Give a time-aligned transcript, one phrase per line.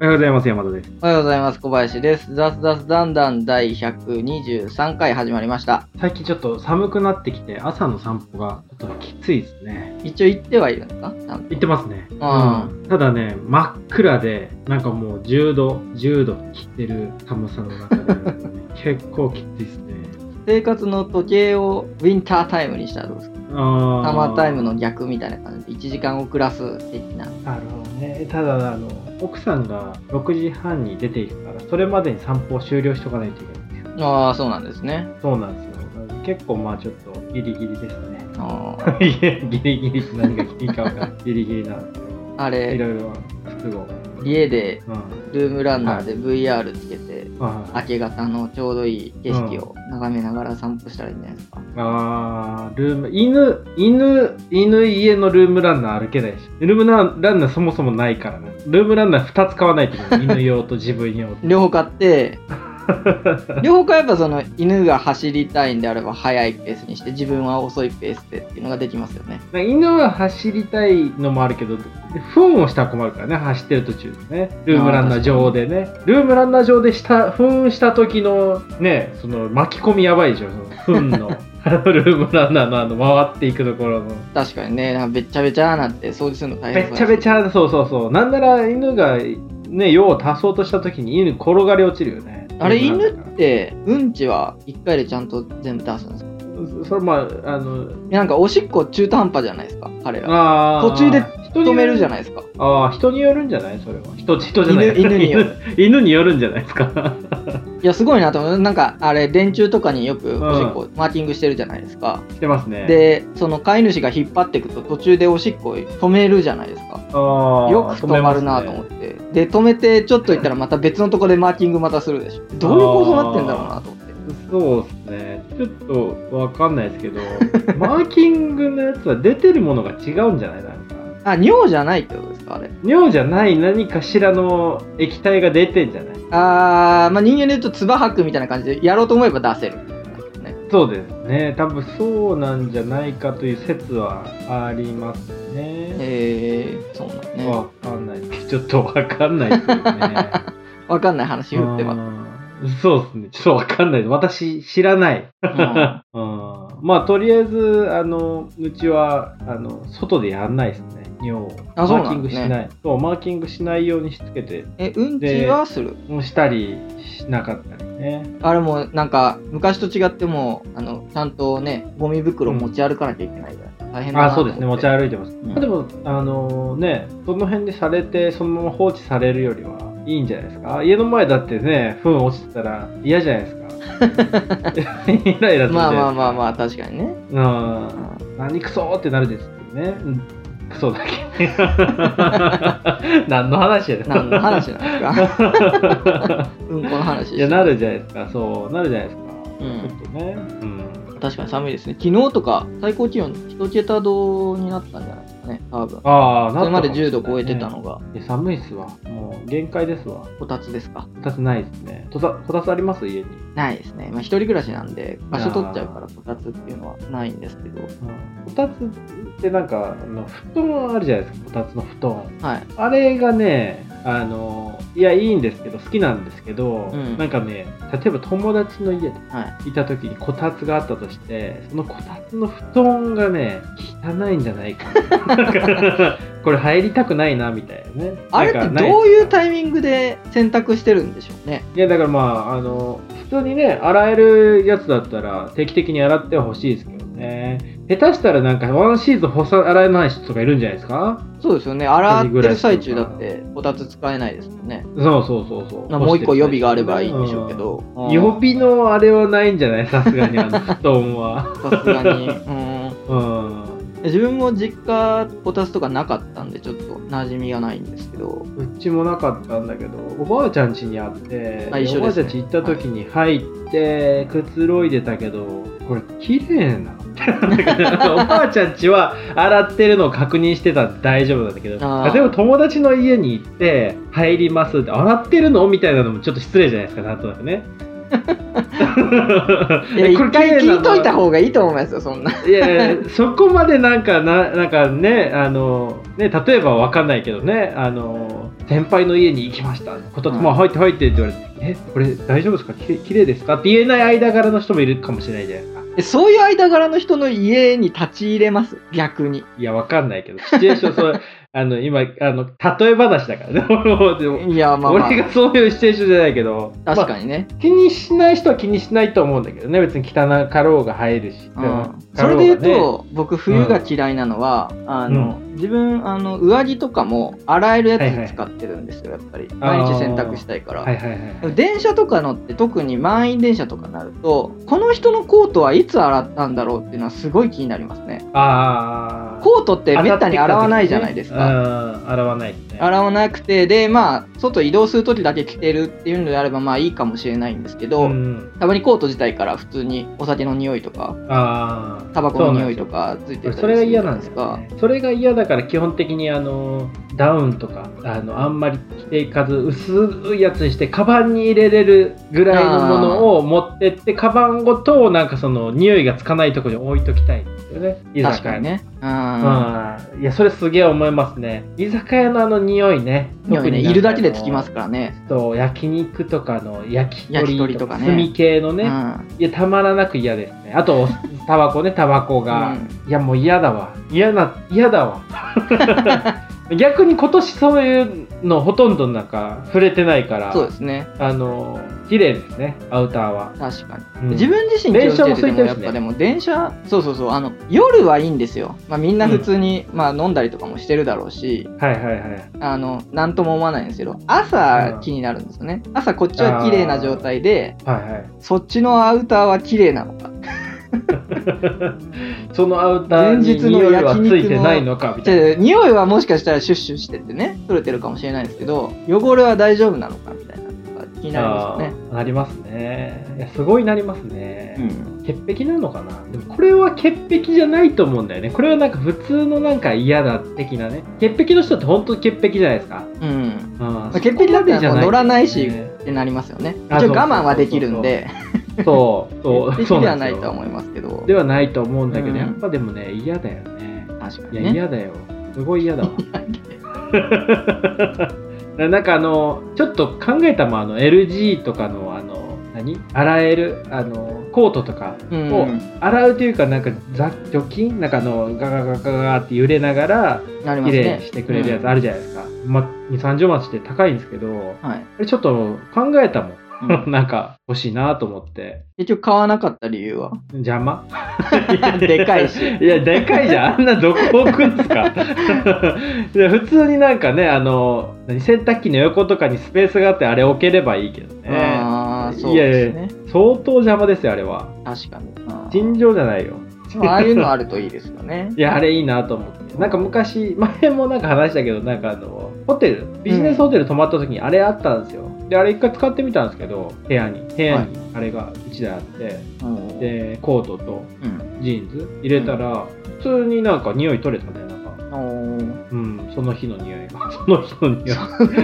[0.00, 0.92] おはようございます、山田です。
[1.02, 1.58] おはようございます。
[1.60, 2.32] 小林です。
[2.32, 5.88] 雑雑だんだん第123回始まりました。
[6.00, 9.98] 最近ちょっと寒くなってきて、朝の散歩がちょっときついですね。
[10.04, 11.12] 一応行ってはいるんですか？
[11.50, 12.06] 行ってますね。
[12.12, 12.18] うん
[12.88, 18.14] ただね、真っ暗で、なんかもう10度、10度切ってる寒さの中で、
[18.80, 19.94] 結構きついですね。
[20.46, 23.37] 生活の時計をウィンタータイムにしたらどうですか？
[23.50, 27.26] サマータイムの逆みたいな感じで1時間遅らす的な。
[27.26, 28.26] なるほどね。
[28.30, 28.88] ただ、あの、
[29.20, 34.06] 奥さんが6時半に出ていくから、それまでに散歩を終了しとかないといけないんですよ。
[34.06, 35.08] ああ、そうなんですね。
[35.22, 35.78] そうなんですよ。
[36.24, 38.18] 結構まあちょっとギリギリですね。
[38.38, 41.12] あー いやギリギリって何がいいか分からない。
[41.24, 42.04] ギリギリなんですけど。
[42.04, 43.12] いあれ、ろいろ
[43.62, 43.86] 不都合。
[44.24, 45.18] 家でうん。
[45.32, 51.62] ルームランナーで VR つけて、はい明け方のちょうどいい景色を眺めながら散歩したらいいんじゃないですか。
[51.76, 56.36] あールーム、犬、犬、犬家のルームランナー歩けないし。
[56.60, 58.50] ルームランナーそもそもないからね。
[58.66, 60.36] ルームランナー2つ買わないといけない。
[60.38, 61.36] 犬用と自分用と。
[61.46, 62.38] 両方買って、
[63.62, 69.40] 両方買えばその犬が走りたいんであれば速いペースにして自分は遅いペースでっていうのができますよね。
[69.52, 71.76] 犬は走りたいのもあるけど、
[72.34, 74.50] 糞をしたら困るからね、走ってる途中でね。
[74.64, 75.88] ルームランナー上でね。
[76.06, 80.48] ルームランナー上でした、糞した時のね、その巻き込みやばいでしょ、
[80.86, 81.30] その糞の。
[81.64, 84.06] あ のルームランナーのあの回っていくところの。
[84.32, 88.12] 確かにね、なんかべっちゃべちゃなって掃除するの大変べっちゃべちゃ、そうそうそう。
[88.12, 89.18] なんなら犬が
[89.68, 92.37] ね、用を足そうとした時に犬転がり落ちるよね。
[92.60, 96.28] あれ犬ってうんちは1回でちゃんと全部出すんですか？
[96.88, 100.78] それまあ、あの、なんかおしっこ中途半端じゃないですか彼ら。
[100.78, 100.90] あー。
[100.90, 101.22] 途中で
[101.64, 102.42] 止めるじゃいないですか。
[102.58, 103.78] ああ、人によるんじゃない？
[103.84, 104.02] それは。
[104.16, 104.88] 人、人じゃない。
[105.00, 107.14] 犬犬による 犬犬によるんじゃないですか？
[107.82, 108.58] いやすごいなと思う。
[108.58, 112.20] なんかあれ電柱とかによくおしっこマーキングしてるじゃないですか。
[112.30, 117.00] してますね。、で、その飼い主が引っ張っていくと途中でおしっこ止めるじゃないですか。
[117.12, 124.08] あよく止まるなと思って、で止めてちょっと行ったらまた別のとこでマーキングまたするでしょ どういう構造になってんだろうなと思って
[124.50, 125.44] そうですね。
[125.56, 125.68] ちょっ
[126.30, 127.20] とわかんないですけど、
[127.78, 130.62] マーキングのやつは出てるものが違うんじゃない？
[130.62, 130.77] なんか。
[131.30, 132.70] あ尿じゃないってことですかあれ？
[132.84, 136.16] 尿じゃない何かしらの液体が出てんじゃない？
[136.30, 139.76] あー、まあ、人間で言うと唾吐くみたいな感じでやろうと思えば出せる、
[140.42, 141.54] ね、そうですね。
[141.56, 145.96] 多分そうなんじゃないかという説はありますね。
[146.00, 148.20] えー、そうなんねわかんない。
[148.48, 149.82] ちょっとわかんないですよね。
[150.88, 152.28] わかんない話言ってます、うん
[152.82, 153.28] そうですね。
[153.30, 154.04] ちょっとわかんない。
[154.08, 155.28] 私、知らない。
[156.82, 161.04] まあ、とりあえず、あの、うちは、あの、外でやんないですね。
[161.22, 161.56] 尿を。
[161.76, 162.68] マーキングしない。
[162.82, 165.96] そう、マーキングしないようにしつけて、えうんちはする？
[166.08, 168.24] もうしたりしなかったりね。
[168.42, 174.66] あれもなんか昔と違ってもうあのちゃんとねゴミ袋持ち歩かなきゃいけないから、大変だなあ、そうですね。
[174.66, 175.32] 持ち歩いてます。
[175.32, 180.82] んまあでも、あのね、その辺でされて、そのまま放置されるよりはいいんじゃないですか。
[180.82, 183.68] 家の前だってね、糞落ちてたら嫌じゃないですか。
[185.10, 185.74] イライラする。
[185.74, 187.88] まあまあまあまあ確かにね、うんうん
[188.38, 189.94] 何クソってなるですけどね。
[190.68, 191.00] うんクソだ
[191.38, 191.48] け？
[193.28, 196.48] 何の話やねん何の話なんですか？
[196.68, 198.28] うんこの話いや、なるじゃないですか。
[198.32, 199.22] そう、なるじゃないですか。
[199.60, 200.36] うんちょっとね。
[200.62, 200.80] うん。
[201.20, 201.96] 確かに寒いですね。
[201.98, 205.24] 昨日とか最高気温1桁度になったんじゃない？
[205.24, 206.00] ですかね、多分。
[206.04, 208.86] ああ、それまで10なったかもしれない度超えてたのが、いや寒いっすわ。
[209.04, 210.26] もう限界ですわ。
[210.38, 211.08] こたつですか？
[211.16, 212.06] こたつないですね。
[212.12, 213.06] こたこたつあります？
[213.06, 213.26] 家に。
[213.54, 214.10] ないですね。
[214.12, 217.80] まあ一人暮らしなんで、場所取っちゃうからこたつっていうのはないんですけど。
[217.80, 217.88] こ
[218.54, 218.86] たつっ
[219.40, 222.12] てなんか、あの布団あるじゃないですか、こたつの布団。
[222.42, 222.66] はい。
[222.76, 229.70] あれがね、あの、いや、いいんですけど、好きなんですけど、うんなんかね、例えば友達の家ではい。
[229.70, 233.60] いた時にこたつがあったとして、そのこたつの布団がね、
[234.04, 234.84] 汚いんじゃないか
[236.44, 238.14] これ入りたくないな、みたいなね。
[238.30, 241.64] あれってどういうタイミングで選択してるんでしょうね。
[241.76, 243.00] いや、だからまあ、あの、
[243.30, 247.58] 普通にね、洗えるやつだったら定期的に洗ってはほしいですけどね。
[247.88, 251.20] 下手したらなんかワンシーズン干さ洗えない人とかいるんじゃないですか？
[251.40, 251.86] そうですよね。
[251.86, 254.84] 洗ってる最中だってこたつ使えないですもんね。
[254.98, 255.90] そうそうそうそう。
[255.90, 257.82] まあもう一個予備があればいいんでしょうけど。
[257.96, 258.10] うん。
[258.10, 259.86] 予備のあれはないんじゃない？
[259.86, 261.46] さすがに、あの、布団は。
[261.70, 262.28] さすがに。
[262.28, 263.47] うんうん。
[264.08, 268.46] 自分も実家こたつとかなかったんでちょっと馴染みがないんですけど。
[268.56, 271.96] うちもなかったんだけど、おばあちゃん家にあって、あね。
[271.96, 273.40] おばあちゃん家行った時に入っ
[273.70, 276.92] て、くつろいでたけど、これ綺麗な。
[278.12, 285.66] おばあちゃん家は洗ってるのを確認してたら大丈夫なんだけど、例えば友達の家に行って、入りますって、洗ってるの？
[285.68, 287.62] みたいなのもちょっと失礼じゃないですか、なんとなくね。
[289.96, 292.32] いや一回聞いといた方がいいと思いますよそんな。
[292.46, 299.96] いやそこまでなんかななんかねあのね例えばわかんないけどねあの先輩の家に行きました。
[299.96, 302.74] こと、うんまあ入って入ってって言われて、え、これ大丈夫ですか？
[302.74, 303.54] ききれいですか？
[303.56, 305.82] って言えない間柄の人もいるかもしれないじゃないですか。
[305.98, 308.78] えそういう間柄の人の家に立ち入れます？
[308.92, 309.44] 逆に。
[309.58, 311.20] いや、わかんないけど、シチュエーション、そう、
[311.54, 313.64] あの、今、あの、例え話だからね。
[314.52, 317.46] いや、まあまあ俺、がそういうシチュエーションじゃないけど、まあ確かにね。
[317.58, 319.80] 気にしない人は気にしないと思うんだけどね。
[319.80, 321.50] 別に汚かろうが入るし。
[321.56, 329.48] うんかろそれで言うと、僕、冬が嫌いなのは、あの、自分、あの、上着とかも洗えるやはいはいつ使ってるんですよ、やっぱり。
[329.58, 330.82] 毎日洗濯したいから。
[330.82, 331.14] はいはいは
[331.50, 331.54] い。
[331.54, 339.27] 電車とか乗って特に満員電車とかになるとこの人のコートはいつ洗ったんだろうっていうのはすごい気になりますねああ。
[339.40, 342.78] コートってめったに洗わないじゃないですか、うん、洗わないね。
[342.78, 351.16] 洗わなくてでまあ外移動する時だけ着てるっていうのであればまあいいかもしれないんですけど、うん、たまにコート自体から普通にお酒の匂いとか。
[352.14, 354.70] タバコの匂いとかついてたりすそれがるじゃ嫌なんですかよ、ね。
[354.78, 368.00] それが嫌だから基本的にあのダウンとかあのあんまり着ていかず薄いやつにしてカバンに入れれるぐらいのものを持ってってカバンごとなんかその匂いがつかないところに置いときたいんですよね。
[368.14, 368.84] 居酒屋確かにね。
[369.02, 369.10] うん
[370.16, 370.22] うん。
[370.22, 371.64] いやそれすげえ思いますね。
[371.76, 373.34] 居酒屋のあの匂いね。
[373.46, 375.20] 匂いるだけでつきますからね。
[375.28, 378.06] そう焼肉とかの焼き鳥とかね。
[378.06, 379.26] か炭系のね、うん。
[379.40, 380.72] いやたまらなく嫌ですね。
[380.72, 381.08] あと
[381.48, 382.76] タバコねタバコが、
[383.08, 383.92] いやもう嫌だわ。
[384.10, 385.22] 嫌な嫌だわ
[386.76, 391.06] 逆に今年そういうのほとんどなんか触れてないからそうですね。
[391.18, 394.04] あの綺麗ですねアウターは、確かに。
[394.22, 394.30] うん。
[394.30, 395.74] 自分自身電車も空いてるしね。
[395.74, 402.50] やっぱでも電車そうそうそうあの夜はいいんですよ、まあ、みんな普通に、まあ、飲んだりとかもしてるだろうしはいはいはい。
[402.60, 405.00] あのなんとも思わないんですけど朝うん。
[405.00, 405.82] 気になるんですよね。
[405.94, 408.30] 朝こっちは綺麗な状態ではいはい。
[408.40, 410.17] そっちのアウターは綺麗なの。
[410.17, 410.17] か
[412.52, 421.92] そのアウターに前日の匂いはついてないのかみたいなで匂いはもしかしたらシュッシュしててね取れてるかもしれないんですけど汚れは大丈夫なのかみたいなのが気になりますよね。
[422.12, 423.26] なりますね。
[423.36, 425.24] いやすごいなりますね、うん。
[425.24, 426.22] 潔癖なのかな？
[426.30, 428.50] でもこれは潔癖じゃないと思うんだよね。
[428.50, 431.02] これはなんか普通のなんか嫌だ的なね。
[431.20, 433.04] 潔癖の人って本当に潔癖じゃないですか？
[433.20, 433.30] うん。
[433.30, 436.74] うんまあ潔癖だったらもう乗らないしねってなりますよね。
[436.88, 438.26] あ一応我慢はできるんで。
[438.28, 441.24] そうそう潔そう癖ではなんいとはなですよ思いますけど。
[441.26, 442.36] ではないと思うんだけど、うん。
[442.36, 444.06] やっぱでもね嫌だよね。
[444.08, 444.72] いや確かにね。
[444.72, 445.12] 嫌だよ。
[445.54, 446.10] すごい嫌だわ。
[448.88, 453.00] なんかあのちょっと考えたもんあの LG とかのあの何？
[453.12, 455.52] 洗えるあのコートとかうん。
[455.52, 455.66] を
[456.00, 466.52] 洗うというかなんか雑除菌なんかあのガガガガガって揺れながら綺麗にしてくれるやつあるじゃないですか、まあ、2 3 0万して高いんですけどうんはいちょっと考えたもん
[466.82, 467.10] うん。
[467.10, 468.82] なんか欲しいなと思って。
[468.96, 470.32] 結局買わなかった理由は？
[470.52, 471.04] 邪魔？
[471.98, 472.60] でかいし。
[472.80, 473.74] いやでかいじゃん。
[473.74, 475.06] あんなどこ置くんですか？
[476.34, 481.48] いや普通になんかねあの何洗濯機の横とかにスペースがあってあれ置ければいいけどね。
[481.50, 483.08] ああそうですね。
[483.32, 484.68] 相当邪魔ですよあれは。
[484.84, 485.26] 確かに。
[485.26, 486.54] うん尋常じゃないよ。
[487.06, 488.50] ああいうのあるといいですよね。
[488.56, 489.76] いやあれいいなと思って。
[489.78, 493.06] なんか昔前もなんか話したけどなんかあのホテル。
[493.22, 497.40] ビジネスホテル泊まった時にあれあったんですよであれ一回使ってみたんですけど部屋に。
[497.40, 501.62] 部屋にあれが1台あって、うんでコートとうん。
[501.62, 502.86] ジーンズ入れたら、
[503.18, 505.16] 普通になんか匂い取れたねなんか
[505.90, 507.30] うんその日の匂いが。
[507.32, 508.16] その日の匂い。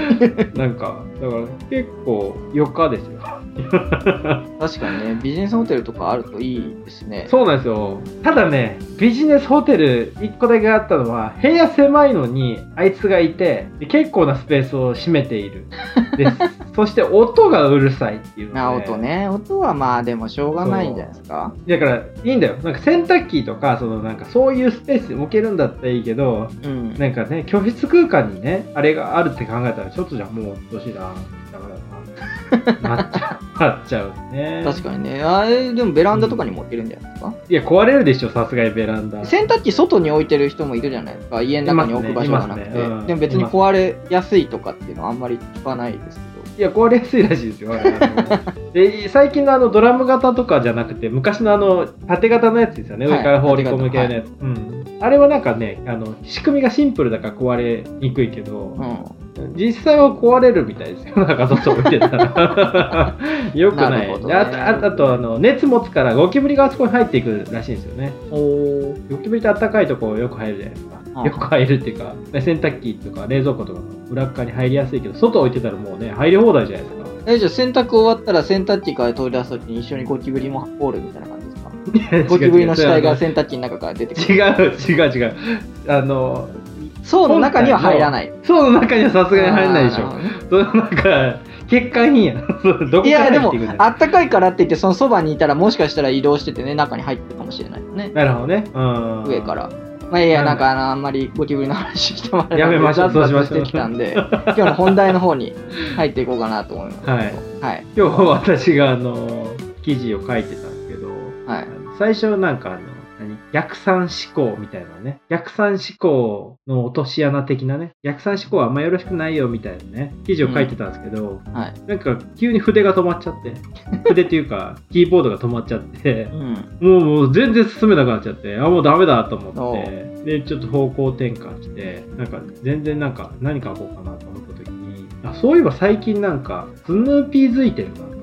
[0.55, 3.21] なんかだから結構余暇ですよ
[3.55, 7.27] 確かにねビジネスホテルとかあるといいですね。
[7.31, 8.01] そうなんですよ。
[8.23, 15.67] ただねビジネスホテル1個だけあったのは部屋狭いのにあいつがいてで結構なスペースを占めている。
[16.17, 16.27] で
[16.75, 18.61] そして音がうるさいっていうので。
[18.61, 19.29] な音ね。
[19.29, 21.53] 音はまあでもしょうがないんじゃないですか。
[21.67, 22.55] だからいいんだよ。
[22.63, 26.95] なんか洗濯機とかそのなんかそういうスペースに置けるんだったらいいけどうん。
[26.95, 31.01] なんかね居室空間にねあれがあるって考えたらちょっとじゃもううっとうしいな
[31.53, 31.74] だから
[32.83, 33.61] ななっちゃう。
[33.61, 34.63] なっちゃうね。
[34.65, 35.23] 確かにね。
[35.23, 37.35] あれでもベランダとかにも置けるんじゃないですか？
[37.49, 39.25] いや壊れるでしょさすがにベランダ。
[39.25, 41.43] 洗濯機外に置いてる人もいるじゃないですか。
[41.43, 42.75] 家の中に置く場所がなくて、ね。
[42.75, 42.81] ね。
[42.81, 43.07] うん。
[43.07, 46.19] でも別に壊れやすいとかっていうのはあんまり聞かないです
[46.57, 47.73] いや壊れやすいらしいですよ。
[48.73, 53.07] で最近のあのドラム型とかじゃなくて昔のあの縦型のやつですよね。
[53.07, 53.19] はい。
[53.19, 58.77] 上から放り込む系のやつ、うん、あれはなんかねあの仕組みがシンプルだから壊れにくいけど、
[59.35, 61.17] けど、実際は壊れるみたいですよ。
[61.27, 63.15] なんか外置いてたら。
[63.55, 64.19] よくなないね。
[64.27, 68.13] であとあとあの熱持つからゴキブリがあそこに入っていくらしいんですよね。
[68.31, 70.95] ゴキブリってあったかいとこよく入るじゃないですか。
[71.17, 82.29] あよく入るっていうか洗濯機とか冷蔵庫とかの裏側に入りやすいけど外置いてたらもうね入り放題じゃないですかえじゃあ洗濯終わったら洗濯機から取り出すときに一緒にゴキブリもおるみたいな感じですか？
[82.29, 85.35] ゴキブリの死体が洗濯機の中から出てくる違う違う違う
[85.89, 86.49] あの
[87.03, 88.33] 層の中には入らない。
[88.45, 90.11] 層の中にはさすがに入らないでしょ
[90.49, 92.35] そのなんか、欠陥品や
[92.91, 98.11] どこいや、でもあったかいからって言って、そのそばにいたら、もしかしたら移動しててね、中に入ってるかもしれないよね。
[98.15, 98.65] なるほどね。
[98.73, 99.25] うん。
[99.27, 99.69] 上から。
[100.15, 105.53] まあいいや、うんなんかあの、あんまりゴキブリの話してもらやめましょうそうしましょうしてきたんで、今日の本題の方に
[105.97, 107.11] 入っていこうかなと思います。
[107.11, 107.35] はい。
[107.61, 107.87] はい。
[107.97, 109.53] 今日私があの、
[109.83, 111.09] 記事を書いてたんですけど、
[111.47, 111.67] はい。
[111.99, 112.94] 最初なんかあの、何
[113.55, 115.21] 逆算思考みたいなね。
[115.31, 117.93] 逆算思考の落とし穴的なね。
[118.03, 120.13] 逆算思考はあんまよろしくないよみたいなね。
[120.27, 121.81] 記事を書いてたんですけど、はい。
[121.87, 123.55] なんか急に筆が止まっちゃって。
[124.09, 126.55] 筆っていうか、 キーボードが止まっちゃってう、ん。
[126.81, 138.15] もうもう全然進めなくなっちゃって、あ、もうダメだと思おって、で、ちょっと方向転換して、なんか全然なんか何書こうかなと思った時に、あ、そういえば最近なんか、スヌーピーづいてるな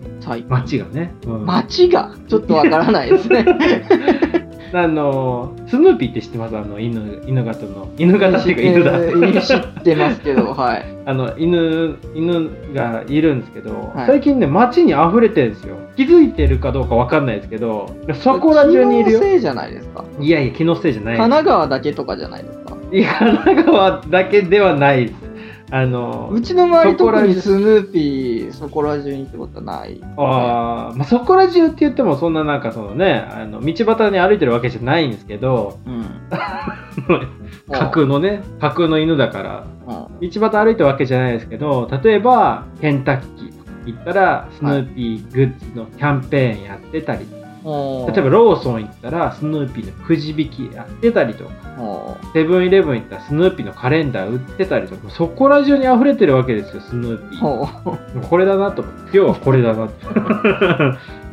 [0.50, 1.14] 街がね。
[1.26, 2.12] うん街が？
[2.28, 3.46] ちょっとわからないですね。
[4.74, 6.58] あの、スヌーピーって知ってます？
[6.58, 7.90] あの、犬、犬型の。
[7.98, 8.98] 犬型っていうか犬だ。
[8.98, 10.86] えー知ってますけど、 はい。
[11.06, 15.76] あの、犬、犬がいるんですけど、はい最近ね、街に溢れてるんですよ。
[15.96, 19.24] 気づいてるかどうかわかんないですけど、そこら中にいるよ気。
[19.24, 20.04] のせいじゃないですか？
[20.20, 21.18] いやいや、気のせいじゃない。
[21.18, 22.76] 神奈川だけとかじゃないですか？
[22.92, 25.16] いや神奈川だけではないです。
[25.74, 30.00] あの、うちの周り特にスヌーピーそこら中にってことはない。
[30.18, 36.06] あーまあ、そこら中って言ってもそんななんかそのね、あの道端に歩いてるわけじゃないんですけど、うん。
[37.72, 39.64] 架空のね、架空の犬だから、
[40.20, 40.30] うん。
[40.30, 43.52] 道端歩いてるわけじゃないですけど、例えば、ケンタッキー
[43.86, 58.28] 行ったら、スヌーピーグッズのキャンペーンやってたり、お例えばローソン行ったら、スヌーピーのくじ引きやってたりとか、おセブンイレブン行ったら、スヌーピーのカレンダー売ってたりとか、そこら中に溢れてるわけですよ、スヌーピー。
[58.28, 60.06] これだなと思って、今日はこれだなって。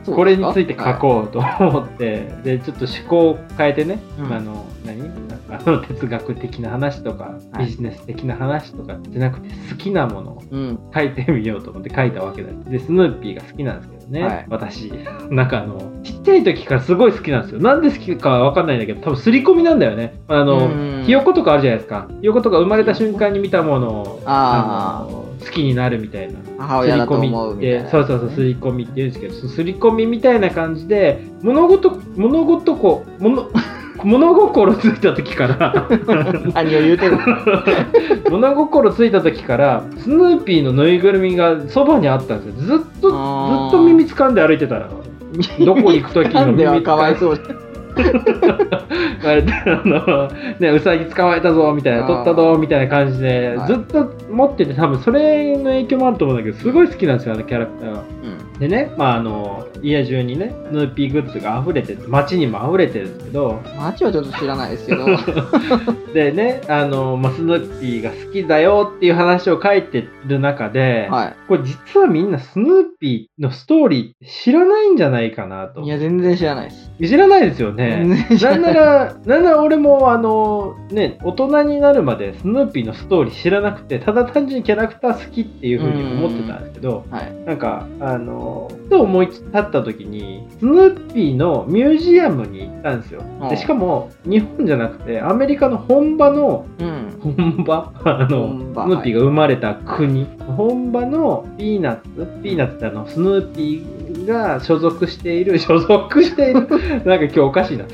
[0.12, 4.32] これについて書こうと思って、で、ちょっと思考を変えてね、うん。
[4.32, 5.10] あの、何？
[5.50, 10.56] あの哲学的な話とか、はいビジネス的な話とかじゃなくて、好きなものをう。
[10.56, 10.78] うん。
[10.94, 12.50] 書いてみようと思って書いたわけだ。
[12.70, 14.92] で、スヌーピーが好きなんですけどね、はい私。
[15.30, 17.60] なんかあの、ちっちゃい時からすごい好きなんですよ。
[17.60, 20.20] なんで好きかはわかんないんだけど、多分刷り込みなんだよね。
[20.28, 22.08] あのうん、ひよことかあるじゃないですか。
[22.20, 25.06] ひよことか生まれた瞬間に見たものを、あ
[25.40, 26.38] 好きになるみたいな。
[26.58, 27.88] 母親だと思うみたいな。
[27.88, 33.48] そうそうそう、刷り込みって言うんですけど、刷り込みみたいな感じで、物事、物事こ、物、
[34.04, 35.88] 物心ついた時から、
[36.54, 37.20] 何を言うてるの？
[38.38, 42.78] 物心ついた時から、スヌーピーのぬいぐるみがそばにあったんですよ。
[42.78, 44.76] ずっと、ずっと耳掴んで歩いてた。
[44.76, 44.88] ら、
[45.64, 47.38] どこ行く時なの耳掴んで、わいそう
[47.98, 47.98] あ
[49.34, 50.28] れあの、
[50.60, 53.66] ね、うさぎ捕まえたぞ、みたいな、取ったぞ、みたいな感じでは、い。
[53.66, 57.92] ずっと持ってて、多分それの影響もあると思うんだけど、すごい好きなんですよ、あのキャラクター。
[57.92, 57.98] が。
[57.98, 58.00] う
[58.44, 65.06] んでね、まああの、家中にね、スヌーピーグッズが溢れてて、街にも溢れてるんですけど、街はちょっと知らないですけど。
[66.12, 75.86] でね、あの、まあ、スヌーピーが好きだよっていう話を書いてる中で、はこれ実はみんなスヌーピーのストーリー知らないんじゃないかなとい。
[75.86, 75.88] い。
[75.88, 76.90] や、全然知らないです。
[77.00, 78.04] 知らないですよね。
[78.42, 78.62] なん。
[78.62, 87.32] なら、なんなら俺もあの、ね、大人になるまでスヌーピーのストーリー知らなくて、ただ単純にキャラクター好きっていうふうに思ってたんですけど、はい。
[87.46, 93.22] なんか、あの、ふと思い立った時に、スヌーピーのミュージアムに行ったんですよ。
[93.42, 97.08] うんでしかも、日本じゃなくて、アメリカの本場の、うん。
[97.20, 97.92] 本場？
[98.04, 100.26] あの、スヌーピーが生まれた国、
[100.56, 107.84] 本場のピーナッツ、ピーナッツってあの、スヌーピーが所属している、 所属している、なんか今日おかしいな。
[107.84, 107.92] ピ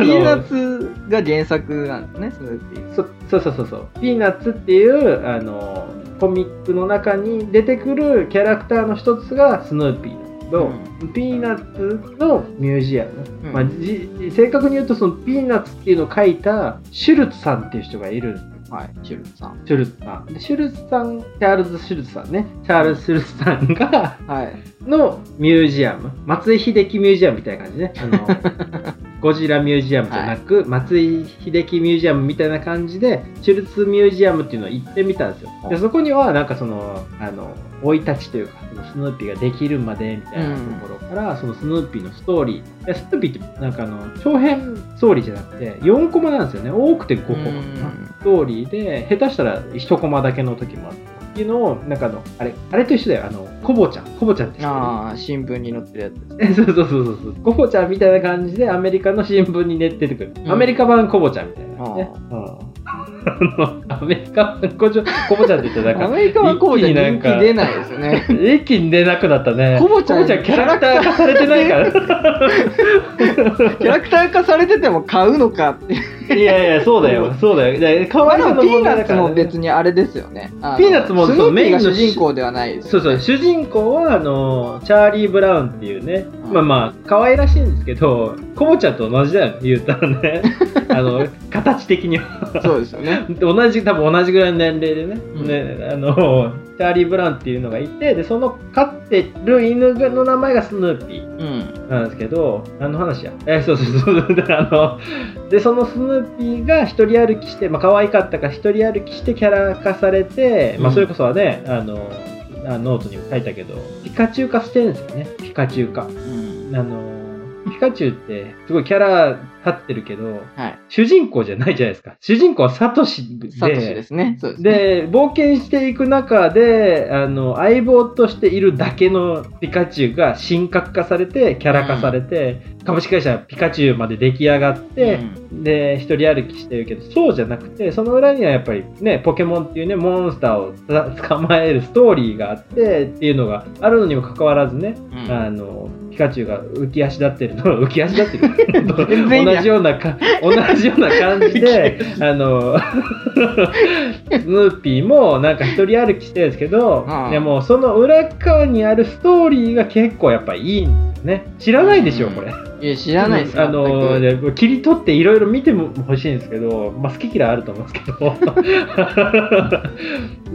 [0.00, 2.94] ーナッツが原作なんですね、スヌーピー。
[2.94, 3.86] そそうそうそうそう。
[4.00, 5.83] ピーナッツっていう、あの、
[6.20, 10.72] コミックの中に出てくるキャラクターの一つがスヌーピーなんですけど、
[11.12, 13.10] ピーナッツのミュージアム。
[13.44, 18.38] うんまあ、じ正確に言うと、そのピーナッツっていうのを書いたシュルツさんっていう人がいる。
[18.70, 19.62] はい、シュルツさん。
[19.66, 20.26] シュルツさん。
[20.26, 22.46] でシュルツさん、チャールズ・シュルツさんね。
[22.64, 24.88] チャールズ・シュルツさんが、はい。
[24.88, 26.10] のミュージアム。
[26.26, 27.92] 松井秀喜ミュージアムみたいな感じね。
[27.96, 28.26] あの、
[29.24, 35.50] ゴジラミュージアムじゃなく、松井秀喜ミュージアムみたいな感じで、シュルツミュージアムっていうのを行ってみたんですよ。
[35.70, 42.84] で、そこには、なんかその、あの、生い立ちというか、そのスヌーピーができるまでみたいなところから、そのスヌーピーのストーリー。
[42.84, 46.70] でスヌーピーって、なんかあの、長編ストーリーじゃなくて、4コマなんですよね。
[46.70, 48.06] 多くて5コマかな。
[48.18, 51.13] ストーリーで、下手したら1コマだけの時もあって。
[51.40, 53.24] いうのを、なんかあの、あれ、あれと一緒だよ。
[53.28, 54.04] あの、コボちゃん。
[54.18, 54.70] コボちゃんって知ってる？
[54.70, 56.04] ああ、新聞に載ってる
[56.38, 57.34] やつ そうそうそうそう。
[57.42, 60.32] コボちゃんみたいな感じでアメリカの新聞に出てくる。
[60.44, 62.10] うんアメリカ版コボちゃんみたいなね。
[63.88, 68.26] アメリカ版コボちゃんコボちゃんって言ったらなんか、アメリカはコボちゃん人一気になんか気出ないですね。
[68.56, 69.78] 一気に出なくなったね。
[69.80, 71.90] コボちゃんキャラクター化されてないから。
[71.92, 75.94] キャラクター化されてても買うのかって。
[75.94, 75.96] い
[76.28, 77.78] やいや、そうだよ、そうだよ。
[77.78, 79.14] で可まあ愛さのでもピーナッツ。
[79.14, 80.50] も別にあれですよね。
[80.78, 90.42] ピーナッツもそうメインの主人公ではないね、そうそう、主人公は、あの、チャーリー・ブラウンっていうね、うんまあまあ、可愛らしいんですけど、コボちゃんと同じだよね、言ったらね。
[90.88, 92.60] あの、形的には。
[92.62, 93.26] そうですよね。
[93.40, 95.20] 同じ、多分同じぐらいの年齢でね。
[95.36, 101.24] うんね、あの、チャーリー・ブラウンっていうのがいて、で、その飼ってる犬の名前がスヌーピー。
[101.24, 101.88] うん。
[101.88, 103.32] なんですけど、何の話や？
[103.46, 104.34] え、そうそうそう。
[104.34, 104.98] で、 あの、
[105.50, 112.10] で、そのスヌーピーが一人歩きして、まあ、可愛かったから一人歩きしてキャラ化されて、まあ、うんそれこそはね、あの、
[112.66, 115.26] あノートにも書いたけど、ピカチュウ化してるんですよね。
[115.38, 116.06] ピカチュウ化。
[116.06, 116.74] うん。
[116.74, 117.23] あの、
[117.70, 120.78] ピカチュウって、すごいキャラ立ってるけど、はい。
[120.88, 122.16] 主人公じゃないじゃないですか。
[122.20, 124.36] 主人公はサトシで、サトシですね。
[124.38, 124.72] そうですね。
[124.72, 148.86] で、冒険していく中で、あの、相棒としているだけのピカチュウが神格化されて、キャラ化されて、株式会社ピカチュウまで出来上がって、で、一人歩きしてるけど、そうじゃなくて、その裏にはやっぱりね、ポケモンっていうね、モンスターをた捕まえるストーリーがあって、っていうのがあるのにもかかわらずね、うんあの、ピカチュウが浮き足立ってるの、浮き足立ってる。
[149.44, 152.78] 同じようなか、同じような感じで、あの、
[154.30, 161.46] スヌーピーもなんか一人歩きしてるんですけど、うんでもその裏側にあるストーリーが結構やっぱいいんですよね。
[161.58, 162.34] 知らないでしょ、うん。
[162.34, 162.52] これ。
[162.80, 168.36] いや、知らないですあの切り取っていろいろ見ても欲しいんですけど、まあ、好き嫌いあると思うんですけど。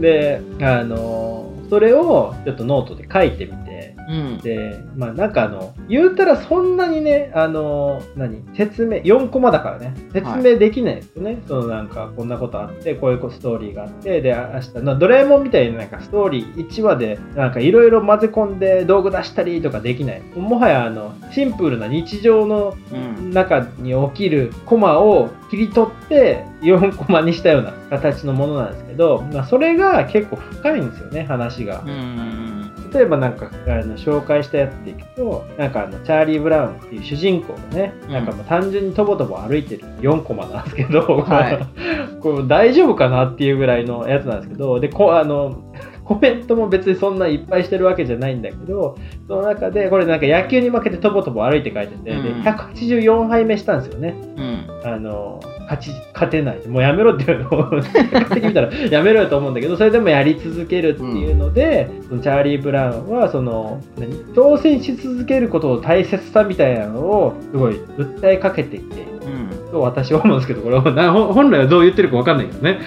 [0.00, 3.69] であのそれをちょっとノートで書いてみて
[4.10, 4.38] うん。
[4.38, 23.20] でまあなんかあの言うたらそんなにねあの何説明4コマだからね説明できないですよね、そのなんかこんなことあってこういうストーリーがあってで明日のドラえもんみたいになんかストーリー1話でなんかいろいろ混ぜ込んで道具出したりとかできないもはやあのシンプルな日常のうん。
[23.32, 32.39] 中に起きるコマを切り取って4コマにしたような形のものなんですけど、まあ、それが結構深いんですよね話がうん。
[32.90, 33.00] うん。
[33.00, 41.68] 例えばなんかあの紹介したやつでいくとなんかあのチャーリー・ブラウンっていう主人公がね、うんなんかもう単純にとぼとぼ歩いてる4コマなんですけど、は
[42.20, 45.62] これ大丈夫かなっていうぐらいのやつなんですけどでこあの
[46.04, 48.98] コメントも別にそんないっぱいしてるわけじゃないんだけど
[49.28, 54.16] その中でこれなんか野球に負けてとぼとぼ歩いて書いてて、でうん184敗目したんですよね。
[54.36, 54.79] うん。
[54.94, 57.82] あの勝ち勝てないもうやめろっていうのを
[58.34, 64.12] 的見たらやめろよと思うんだけどそれでもやり続けるっていうので、そのチャーリー・ブラウンはその何？
[64.34, 69.70] 挑戦し続けることを大切さみたいなのをすごい訴えかけていてうん。
[69.70, 72.80] と私は思うんですけどこれ本来はどう言ってるか分かんないけどね。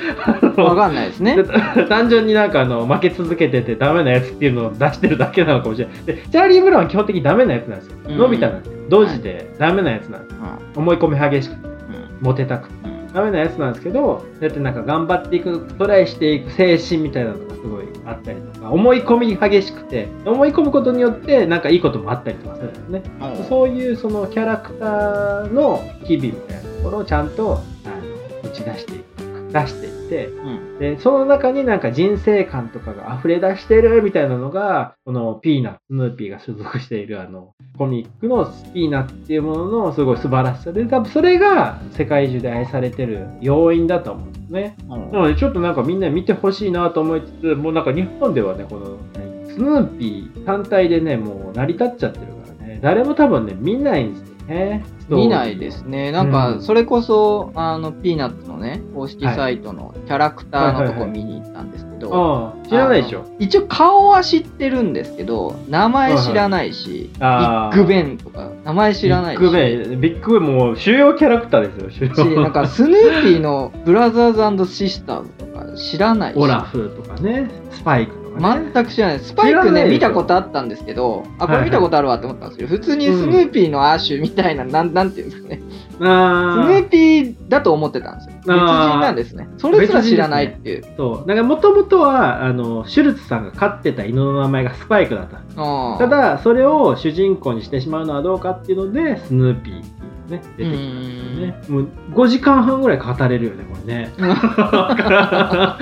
[0.57, 1.35] わかんないですね。
[1.35, 1.43] で
[1.87, 5.95] 単純になんかあの負け続けててダメなやつっていうのを出してるだけなのかもしれない。
[6.05, 7.97] でチャーリー・ブラウンは基本的にダメなやつなんですよ。
[8.09, 8.79] うんのび太なんですよ。
[8.89, 10.33] 同時でダメなやつなんです。
[10.75, 11.72] 思い込み激しくてうん。
[12.23, 12.87] モテたくて。
[12.87, 13.03] うん。
[13.13, 23.03] ダメなやつなんですけど、そうやってなんか頑張っていく、トライしていく精神みたいなのがすごいあったりとか、思い込み激しくて、思い込むことによってなんかいいこともあったりとかするんですね。
[23.37, 27.61] うんそういうそのキャラクターの機微みたいなところをちゃんと
[28.43, 30.79] 打ち出していく、出していって、うん。
[30.79, 44.75] で、その中になんか人生観とかが溢れ出してるみたいなのが、このピーナスヌーピーが所属しているあの、コミックのピーナっていうもののすごい素晴らしさで、多分それが世界中で愛されてる要因だと思うんですね。
[44.87, 48.97] なのでちょっとなんかみんな見てほしいなと思いつつ、もうなんか日本ではね、この、
[49.47, 54.85] スヌーピー単体でね、もう成り立っちゃってるからね、誰も多分ね、見ないんですよね。
[55.09, 56.11] 見ないですね。
[56.11, 56.61] なんか、うん。
[56.61, 63.25] それこそ、あの、ピーナッツのね、公式サイトのキャラクターのとこ見に行ったんですけど、知らないでしょ。
[63.39, 67.69] 一応顔は知ってるんですけど、名前知らないし、ビあ。
[67.73, 72.41] ーッグベンとか、名前知らないし、ピッグペン、ピッグペンもう主要キャラクターですよ、主し要。
[72.41, 78.71] なんかスヌーピーのブラザーズシスターズとか知らないし、オラフとかね、スパイクね。
[78.73, 79.19] 全く知らない。
[79.19, 85.61] スパイクね、見たことあったんですけど、あ、これ見たことあるわって思ったんですけど、普通にスヌーピーのアッシュみたいな、なん、なんていうんですかね。
[85.93, 88.35] スヌあーピーだと思ってたんですよ。
[88.37, 89.47] 別人なんですね。
[89.57, 90.85] それすら知らないっていう。
[90.85, 91.27] あ、そう。
[91.27, 95.37] だからもともとは、あの、シュルツさんが飼ってた犬の名前がスパイクだった。
[95.99, 101.55] た、だ、それを主人公にしてしまうのはどうかっていうので、スヌーピーね、出てきたんですよね。
[101.67, 104.11] もう5時間半ぐらい語れるよね、これね。
[104.17, 105.77] わ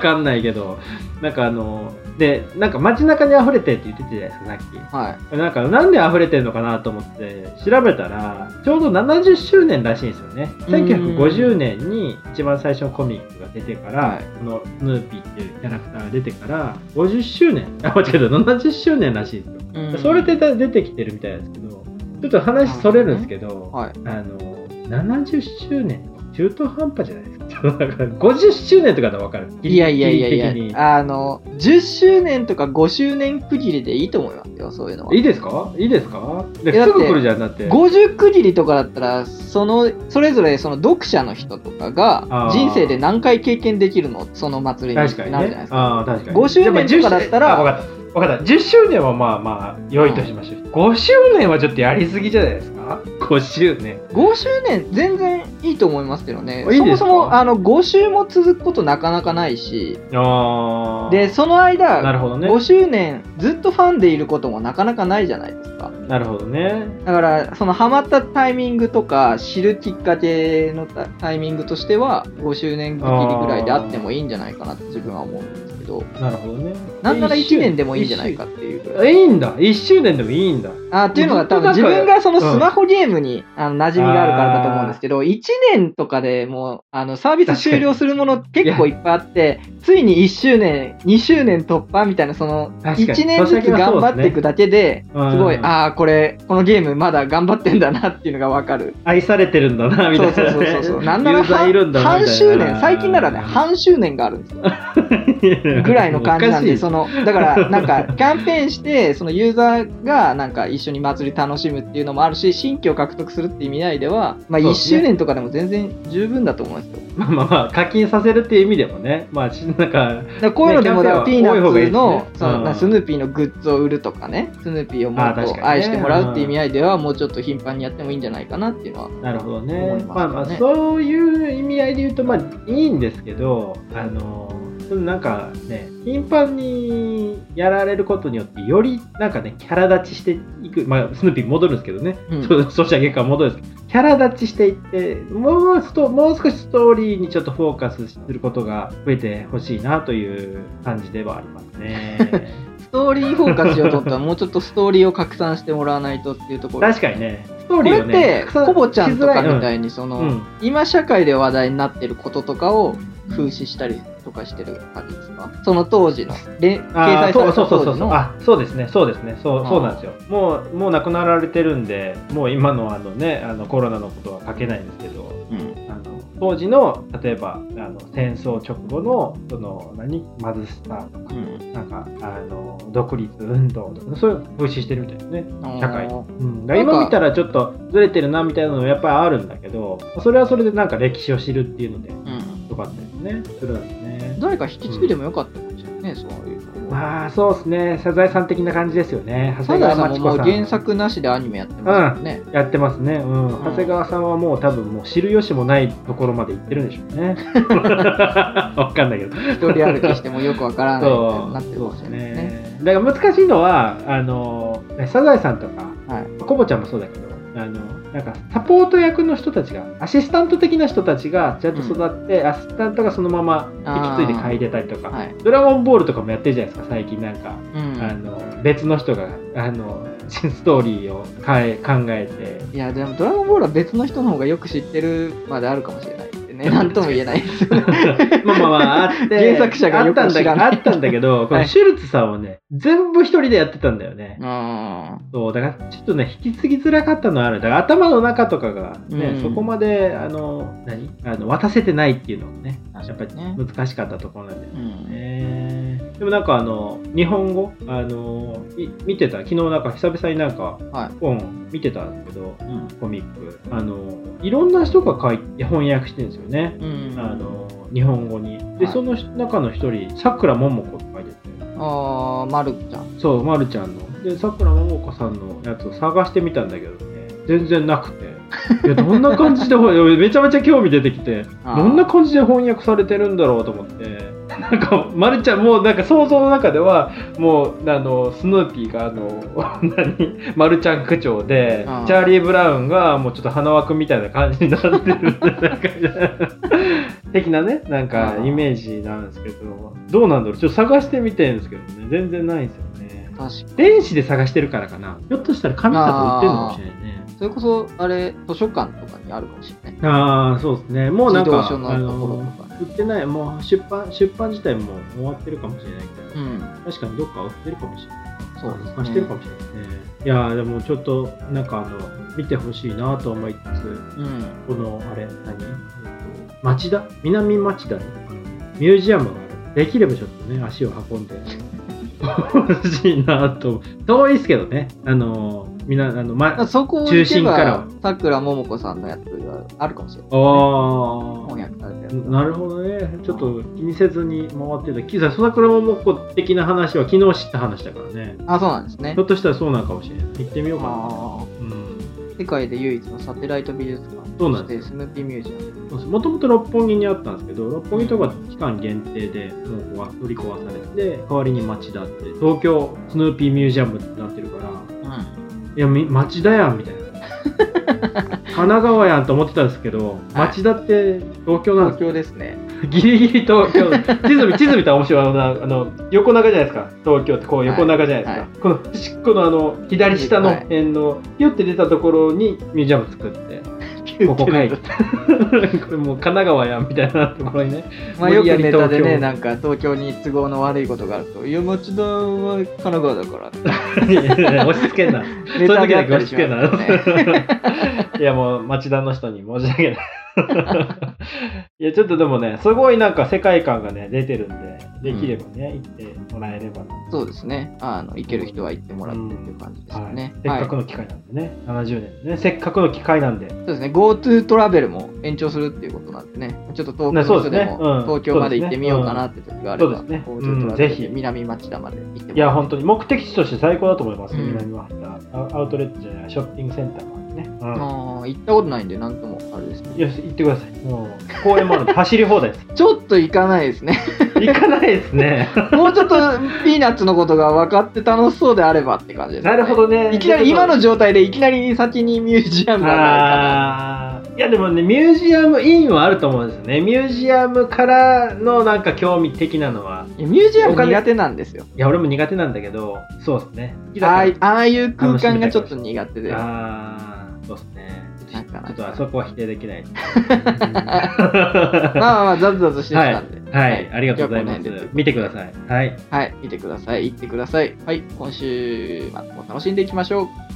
[0.00, 0.78] かんないけど。
[1.20, 4.62] なんかあの、で、なんか街中に溢れてって言ってたじゃないですか、さっき。
[4.94, 5.38] はい。
[5.38, 21.67] なんかなんで溢れてるのかなと思って調べたらちょうど70周年らしいんですよねうん1950年に一番最初のコミックが出てから、はいこのスヌーピーっていうキャラクターが出てから50周年あ間違えた70周年らしいんですよ、うんそれで出てきてるみたいですけど
[22.20, 23.90] ちょっと話それるんですけど、はい。
[24.04, 24.38] あの
[24.88, 27.44] 70周年中途半端じゃないですか。
[27.62, 29.48] だから50周年とかだわかる。
[29.62, 35.14] いやいやいやいや、あの、10周年とか5周年区切りでいいと思いますよ、そういうのは。
[35.14, 35.72] いいですか？
[35.76, 36.44] いいですか？
[36.54, 37.68] すぐ来るじゃん、だって。
[37.68, 44.26] 50区切りとかだったら、その、それぞれその読者の人とかが人生で何回経験できるの？
[44.32, 45.66] その祭りに確かにねなるじゃないで。
[45.66, 45.76] すか。
[45.76, 46.36] ああ、確かに。
[46.36, 47.82] 5周年とかだったら
[48.26, 48.32] でも10あわかった。
[48.32, 48.52] わかった。
[48.54, 50.68] 10周年はまあまあ、良いとしましょう。
[50.68, 53.98] 5周年はちょっとやりすぎじゃないですか ?5 周年。
[54.12, 56.66] 5周年全然いいと思いますけどね。
[56.70, 61.10] そもそもあの5週も続くことなかなかないし、ああ。
[61.10, 62.48] で、そのな間、るほどね。
[62.48, 65.90] 5周年ずっとファンでいることもなかなかないじゃないですか。
[66.08, 66.86] なるほどね。
[67.04, 76.74] だから、そのハマったタイミングとか、知るきっかけのタタイミングとしては、5周年区切りぐらいであってもいいんじゃないかなって自分は思うんですけど、なるほどね。
[77.02, 79.14] なんなら1年でもいいんじゃないかっていうぐらい。
[79.14, 79.56] いいんだ。
[79.56, 80.70] 1周年でもいいんだ。
[80.90, 85.40] あっていうのが多分自分がそのスマホゲームに、あの馴染みがあるからだと思うんですけど、1
[85.74, 98.94] 年とかでもうあのサービス終了するもの結構いっぱいあって、ついに1周年、2周年突破みたいな、その確かに1年ずつ頑張っていくだけで、うんすごい、ああ、これ、このゲームまだ頑張ってんだなっていうのがわかる。
[99.04, 101.02] 愛されてるんだな、みたいな、そうそうそうそう。
[101.02, 101.44] なんなら。
[101.44, 105.82] 半周年、最近ならね、半周年があるんですよ。
[105.82, 117.08] ぐらいの感じなんで、 その、だから、なんか、キャンペーンして、そのユーザーが、なんか、一緒に祭り楽しむっていうのもあるし、新規を獲得するっていう意味合いでは、まあ、1そうですね周年とかでも全然十分だと思うんですよ。
[117.16, 129.08] まあまあまあ、課金させるっていう意味でもね、まあ、しなんか、こういうのでも、ねピーナッツの、そのスヌーピーのグッズを売るとかね、スヌーピーをもっと愛してもらうっていう意味合いでは、もうちょっと頻繁にやってもいいんじゃないかなっていうのは。
[129.22, 130.04] なるほどね。
[130.08, 134.52] まあまあ、そういう意味合いで言うと、まあ、いいんですけど、あの、
[134.88, 152.68] そのなんかね、頻繁にやられることによって、よりなんかね、キャラ立ちしていく、まあ、スヌーピー戻るんですけどね、うんそうソシャゲから戻るんですけど、キャラ立ちしていって、もうもう少しストーリーにちょっとフォーカスすることが増えてほしいなという感じではありますね。
[152.78, 156.88] ストーリーフォーカスしようと思ったら、もうちょっとストーリーを拡散してもらわないとっていうところ。
[156.88, 162.96] 確かにね、ストーこれっリーをね、て、拡散コボちゃんとかみたいに、その、うん今社会で話題になってることとかを
[163.28, 165.50] 風刺したりとかしてる感じですか？
[165.64, 168.14] その当時の、れ掲載されたそうそうそう当時の。
[168.14, 168.88] あそうですね。
[168.88, 169.38] そうですね。
[169.42, 170.12] そうそうなんですよ。
[170.28, 175.90] もうもう亡くなられてるんでもう今のあのねあのコロナのことは書けないんですけどうん。
[175.90, 180.24] あの当時の例えばあの戦争直後のその何？
[180.40, 181.72] 貧しさとか、うん。
[181.72, 185.44] なんかあの独立運動とかそういうの風刺してるみたいですね。
[185.80, 192.68] 社会うん、今見たらちょっとずれてるなみたいなのもやっぱりあるんだけどそれはそれでなんか歴史を知るっていうのでうん。
[192.68, 193.42] よかったですね。
[193.58, 193.97] するんですね
[194.38, 196.58] 誰か引き継いでもよかったかもしれないね、そういう。
[196.90, 198.00] まあそうですね。
[198.02, 199.54] サザエさん的な感じですよね。
[199.58, 200.10] 長サ谷ザエさん。
[200.12, 202.42] ももう原作なしでアニメやってますもんね。
[202.52, 207.36] やってますね、うん、長谷川さんはもう多分もう知る由もないところまで行ってるんでしょうね。
[208.76, 209.36] わかんないけど。
[209.36, 212.42] 一人歩きしてもよくわからないみたなってるかもしそうですれないですね。
[212.42, 216.26] ねだから難しいのはあのねサザエさんとかはい。
[216.44, 217.80] コボちゃんもそうだけどあの
[218.12, 223.70] なんかサポート役の人たちがアシスタント的な人たちがちゃんと育って、アシスタントがそのまま
[224.18, 225.34] 引き継いで嗅いでたりとか、はい。
[225.42, 228.02] ドラゴンボールとかもやってるじゃないですか最近なんか、うん。
[228.02, 232.26] あの別の人があのストーリーを変え考え
[232.70, 232.76] て。
[232.76, 236.27] いや、でもドラゴンボールは別の人の方がよく知ってるまであるかもしれない
[236.58, 236.68] ね。
[236.68, 237.66] なんとも言えないです。
[238.44, 251.10] まあまあまああって原作者がよくあったんだ知らないあったんだけど、こはいのシュルツさんはね全部一人でやってたんだよね、あそうだからちょっとね引き継ぎづらかったのはあるだから頭の中とかがね、うんそこまであの何？
[251.24, 253.02] あの渡せてないっていうのがねあ。
[253.08, 253.54] やっぱりね。
[253.56, 255.77] 難しかったところなんだようん。
[256.18, 257.72] ねでもなんかあの日本語？
[257.86, 259.38] あのい見てた？
[259.38, 261.18] 昨日なんか久々になんかはい。
[261.20, 262.88] 本見てたんですけどうん。
[263.00, 263.60] コミック。
[263.70, 266.76] あのいろんな人が書いて翻訳してるんですよね。
[266.80, 267.14] うん。
[267.18, 268.58] あの日本語に。
[268.78, 268.92] で、はい。
[268.92, 271.36] その中の一人さくらももこって書いてて。
[271.78, 273.20] あー、まるちゃん。
[273.20, 274.22] そうまるちゃんの。
[274.24, 277.28] でさくらももこさんのやつを探してみたんだけどね。
[277.46, 278.36] 全然なくて。
[278.84, 281.44] いやどんな感じでほめちゃめちゃ興味出てきて。
[281.64, 284.37] どんな感じで翻訳されてるんだろうと思って
[284.70, 289.42] なんか、まるちゃん、もうなんか想像の中では、もう、あの、スヌーピーが、あの、
[289.82, 294.96] 何、まるちゃん区長でチャーリー・ブラウンが、もうちょっと花輪君みたいな感じになってる。
[294.96, 295.88] なんか
[297.32, 300.58] 的なね、なんかイメージなんですけど、どうなんだろう？
[300.58, 303.30] ちょっと探してみてるんですけどね、全然ないんですよね。
[303.36, 303.76] 確かに。
[303.76, 305.18] 電子で探してるからかな。
[305.28, 307.24] ひょっとしたら紙だと売ってるのかもしれないね。
[307.38, 310.10] それこそ、あれ、図書館とかにあるかもしれない。
[310.10, 311.10] ああ、そうですね。
[311.10, 316.60] もうなんか、自動書のあところのとか売ってない、もう出版、出版自体も終わってるかもしれないけど、うん。
[316.84, 318.38] 確かにどっか売ってるかもしれない。
[318.60, 320.00] そうですね走ってるかもしれないですね。
[320.24, 321.96] いやーでもちょっとなんかあの
[322.36, 323.84] 見てほしいなと思いつつ、
[324.18, 324.44] うん。
[324.66, 325.58] このあれ何、えっ
[326.48, 327.06] と、町田？
[327.22, 328.04] 南町田に
[328.80, 329.74] ミュージアムがある。
[329.74, 331.38] できればちょっとね足を運んで
[332.20, 333.80] ほしいなと。
[334.06, 334.88] 遠いですけどね。
[335.04, 340.30] あのみんなあのまそこを中心からはさくらももこさんのやつがあるかもしれない。
[340.32, 341.77] あー翻訳された
[342.16, 342.24] やつ。
[342.26, 343.18] なるほどね。
[343.22, 345.06] ちょっと気にせずに回ってた。
[345.06, 348.36] キザ、そ桜ももこ的な話は昨日知った話だからね。
[348.46, 349.24] あ、そうなんですねひょ。
[349.24, 350.26] っとしたらそうなのかもしれない。
[350.38, 350.90] 行ってみようかな。
[350.92, 351.68] あうん。
[351.70, 356.06] ー世界で唯一のサテライト美術館そうなんでとしてスヌーピーミュージアム。
[356.06, 359.52] もともと六本木にあったんですけど、六本木とか期間限定で
[359.96, 365.76] もう取り壊されて、代わりに町田って、東京スヌーピーミュージアムってなってるから、うん。
[365.76, 367.00] いや、み町田やんみたいな。
[368.58, 372.58] 神奈川やんと思ってたんですけど、町田って東京なん東です京ですね。
[372.90, 373.88] ギリギリ東京。
[374.28, 375.50] 地図見、地図見たら面白いな。
[375.50, 376.88] あの、横長じゃないですか。
[377.04, 378.40] 東京ってこう横長じゃないですか。
[378.40, 383.62] はいこの端っこのあの、左下の辺の、ピュって出たところにミュージアム作って、
[384.26, 384.68] ここかい。
[384.70, 384.76] こ
[385.90, 387.84] れもう神奈川やんみたいなところにね。
[388.18, 393.50] まあよくネタでね、京なんか東京に都合の悪いことがあると、いや、町田は神奈川だか
[394.56, 394.66] ら。
[394.66, 395.22] 押し付けんな。
[395.46, 396.62] そういう時だけ押し付けんな。
[396.62, 397.46] ね。
[398.18, 399.98] いやもう町田の人に申し訳ない。
[401.80, 406.94] いやちょっとでもね、すごいなんか世界観がね、出てるんで、できればね、行ってもらえればな。
[407.10, 407.76] そうですね。
[407.80, 410.34] あの、行ける人は行ってもらってっていう感じですかね。
[410.44, 413.88] はい、せっかくの機会なんでね、70年でね、せっかくの機会なんで、そうですね。
[413.88, 416.58] GoTo トラベルも延長するっていうことなんでね。
[416.74, 422.32] ちょっと遠くの人でもねうん東京まで行ってみようかなって時があれば、そうですねうんぜひで南町田まで行ってもらって。
[422.34, 425.54] いや、本当に目的地として最高だと思います、うん南マスター。
[425.54, 427.50] アアウトレットじゃない、ショッピングセンターね。
[427.60, 429.96] うんあー行ったことないんで、なんともあれですけど。
[429.96, 430.70] いや、行ってください。
[430.84, 432.66] もう、公園もあるんで、 走り放題です。
[432.74, 433.98] ちょっと行かないですね。
[434.34, 435.48] 行かないですね。
[435.72, 436.16] もうちょっと
[436.64, 439.50] ピーナッツのことが分かって楽しそうであればって感じです、ね。
[439.50, 440.10] なるほどね。
[440.12, 446.80] いきなり今の状態でいきなり先にミュージアムはないあーいやでもね、ミュージアムインはあると思うんですよね。
[446.80, 450.06] ミュージアムからのなんか興味的なのは。
[450.16, 451.64] いやミュージアム苦手なんですよ。
[451.76, 453.74] いや、俺も苦手なんだけど、そうですね。
[454.00, 456.32] ああああいう空間がちょっと苦手で。
[456.32, 457.17] あー
[457.48, 458.02] そうですね。
[458.30, 459.84] なかなかちょっとあそこは否定できない。
[459.84, 459.96] ま
[461.00, 464.60] あまあまあ、ザズザズしてきはいたんで。、はい、ありがとうございます。
[464.92, 465.52] 見てください。
[465.66, 465.96] はい。
[466.10, 467.06] はい、見てください。
[467.06, 467.74] 行ってください。
[467.86, 470.47] はい、今週末も楽しんでいきましょう。